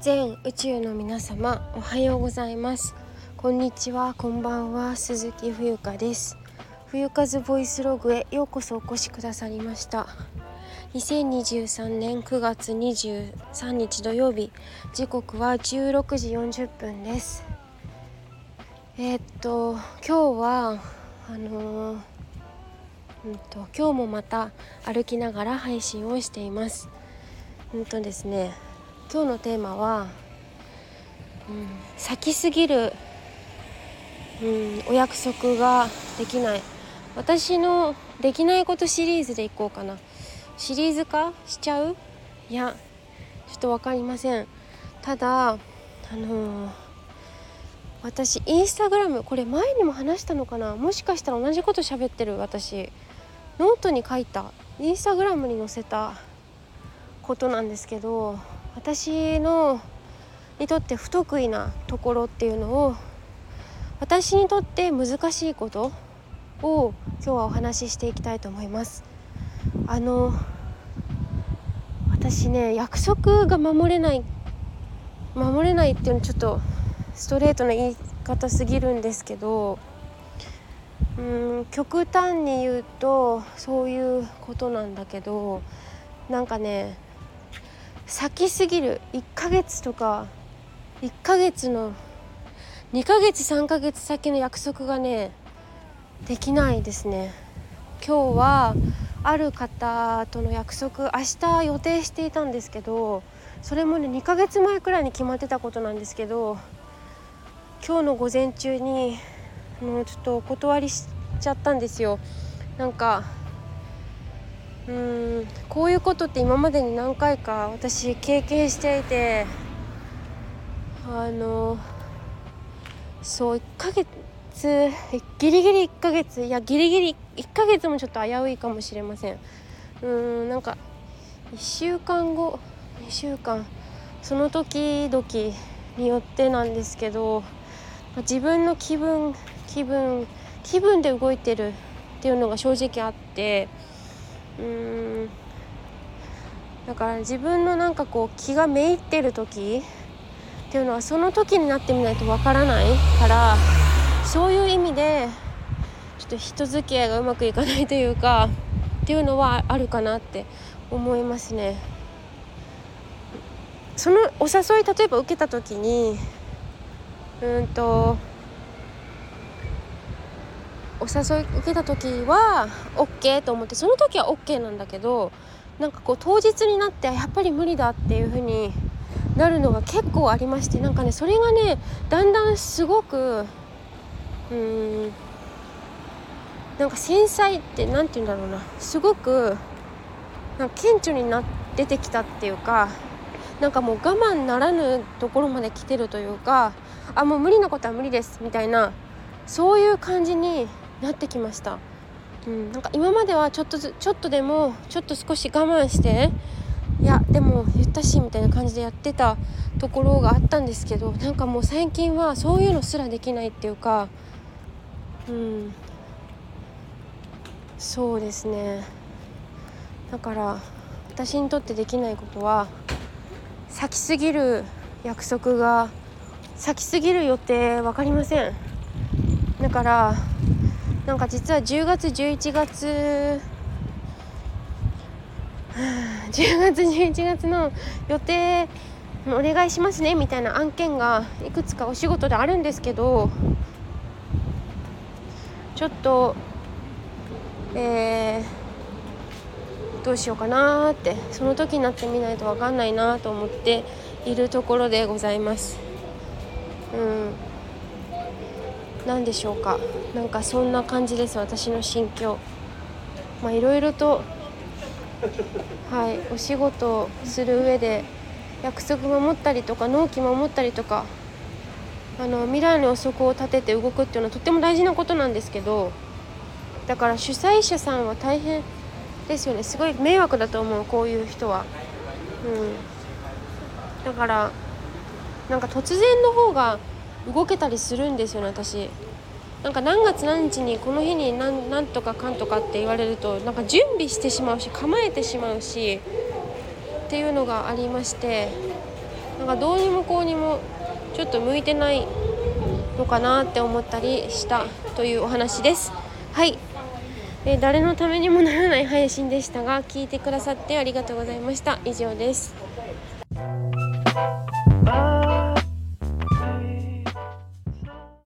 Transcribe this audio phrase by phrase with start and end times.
[0.00, 2.94] 全宇宙の皆様おはようございます。
[3.36, 6.38] こんにちはこんばんは鈴木冬香です。
[6.86, 10.06] 冬風ボイスログへようこそお越しくださりました。
[10.94, 14.50] 2023年9月23日土曜日
[14.94, 17.44] 時刻は16時40分です。
[18.96, 19.72] えー、っと
[20.06, 20.82] 今日は
[21.28, 21.98] あのー、
[23.26, 24.50] うんと今日もまた
[24.86, 26.88] 歩きながら配信をしています。
[27.74, 28.69] うんとですね
[29.12, 30.06] 今日のテーマは、
[31.48, 32.92] うん、先すぎる、
[34.40, 36.62] うん、お約束ができない。
[37.16, 39.98] 私のできないことシリーズでいこうかな。
[40.56, 41.96] シリーズ化しちゃう？
[42.50, 42.76] いや
[43.48, 44.46] ちょっと分かりません。
[45.02, 45.58] ただあ
[46.12, 46.70] のー、
[48.04, 50.76] 私インスタグラムこれ前にも話したのかな？
[50.76, 52.92] もしかしたら同じこと喋ってる私。
[53.58, 54.52] ノートに書いた。
[54.78, 56.12] インスタグラムに載せた
[57.22, 58.38] ことなんですけど
[58.82, 59.78] 私の
[60.58, 62.96] にとって不得意なところっていうのを
[64.00, 65.92] 私にとって難しいこと
[66.62, 69.04] を今日はお話ししていきたいと思います。
[69.86, 70.32] あの
[72.10, 74.24] 私ね約束が守れない
[75.34, 76.62] 守れないっていうのちょっと
[77.14, 79.78] ストレートな言い方すぎるんですけど
[81.18, 85.60] うん極端に言うとそういうことなんだけど
[86.30, 86.96] なんかね
[88.10, 89.00] 先すぎる。
[89.12, 90.26] 1ヶ月とか。
[91.00, 91.92] 1ヶ月の
[92.92, 95.30] 2ヶ月3ヶ月先の約束がね
[96.26, 97.32] できないですね。
[98.04, 98.74] 今日は
[99.22, 103.22] ある方との約束明日予定していたんですけど
[103.62, 106.58] それもね2ヶ月前くらいに決まってたことなんですけど
[107.86, 109.18] 今日の午前中に
[109.80, 111.04] もうちょっとお断りし
[111.40, 112.18] ちゃったんですよ。
[112.76, 113.22] なんか
[114.90, 115.46] うん。
[115.68, 119.46] こういうことって今までに何回か私経験していて
[121.08, 121.78] あの
[123.22, 124.06] そう1ヶ月
[125.38, 129.38] ギリギリ1ヶ月いやギリギリ1ヶ月もちょっと危ういかもしれません。
[130.02, 130.76] うんなんか
[131.54, 132.58] 1週間後
[133.06, 133.66] 2週間
[134.22, 135.24] その時々
[135.96, 137.42] によってなんですけど
[138.16, 139.34] 自分の気分
[139.68, 140.26] 気分
[140.64, 141.72] 気分で動いてるっ
[142.22, 143.68] ていうのが正直あって
[144.58, 145.28] うん
[146.86, 149.82] だから自分のなんかこう気がめいってる時
[150.68, 152.86] っていうのはその時になってみないとわからない
[153.18, 153.56] から
[154.24, 155.28] そういう意味で
[156.18, 158.48] ちょっと人付き合いがうまくいかないというか
[159.02, 160.46] っていうのはあるかなって
[160.90, 161.76] 思いますね。
[163.96, 166.18] そのお誘い例えば受けた時に
[167.42, 168.16] うんと
[171.00, 175.32] お誘い受けた時は OK と思ってその時は OK なんだけど
[175.78, 178.72] なんかこう当日になってやっぱり無理だっていう風に
[179.36, 181.78] なるのが結構ありましてなんかねそれがね
[182.10, 183.46] だんだんすごく
[184.50, 185.12] うん
[186.78, 188.62] なんか繊細って何て言うんだろうな。
[188.78, 189.56] すごく
[190.58, 191.42] なんか顕著にな
[191.76, 192.88] 出てきたっていうか
[193.60, 196.72] なんかもう我慢ならぬところまで来てるというか
[197.14, 198.92] あもう無理なことは無理ですみたいな
[199.46, 200.68] そういう感じに
[201.02, 201.78] なってきました、
[202.46, 206.30] うん、なんか今まではちょっとずちょっとでもちょっと少し我慢して
[207.00, 209.36] いやでも言ったしみたいな感じでやってた
[209.78, 214.08] ところがあったんですけどなんかもう最近はそういうのすらできないっていうか
[215.28, 215.72] うん。
[217.78, 218.84] そうですね。
[220.10, 220.60] だから
[221.08, 222.68] 私にとってできないことは
[223.68, 224.64] 先すぎる
[225.02, 225.88] 約束が
[226.56, 228.52] 先すぎる予定分かりません。
[229.62, 230.14] だから
[231.06, 233.40] なんか実は10月11月
[236.30, 237.72] 10月11月の
[238.08, 238.68] 予定
[239.26, 243.30] お願いしますねみたいな案件がいくつかお仕事であるんですけど
[245.74, 246.34] ちょっと
[247.74, 253.84] えー、どうしようかなってその時になってみないと分かんないなと思って
[254.26, 255.78] いるところでございます。
[256.92, 257.49] うん
[259.06, 259.78] 何でしょうか？
[260.14, 262.38] なんかそんな感じです私の心境。
[263.42, 264.22] まあいろいろと
[265.90, 268.04] はいお仕事をする上で
[268.62, 271.04] 約束守ったりとか納期守ったりとか
[272.18, 275.90] あの未来の予測を立てて動くっていうのはとっても大事なことなんですけど
[276.86, 278.62] だから主催者さんは大変
[279.28, 279.62] ですよね。
[279.62, 281.64] すごい迷惑だと思うこういう人は。
[282.44, 284.04] うん。
[284.04, 284.50] だから
[285.48, 286.78] なんか突然の方が
[287.26, 288.88] 動けたりするんですよね私。
[289.62, 296.00] なんか何月何日にこの日に何何とかかんとかって言われるとなんか準備してしまうし構えてしまうし
[297.06, 298.48] っていうのがありまして
[299.38, 300.60] なんかどうにもこうにも
[301.14, 302.06] ちょっと向いてない
[302.96, 304.64] のかなって思ったりした
[304.96, 305.92] というお話です。
[306.32, 306.56] はい、
[307.44, 311.80] えー、誰のためにもならない配信でしたが聞いてくださってありがとうございました。
[311.84, 312.54] 以上です。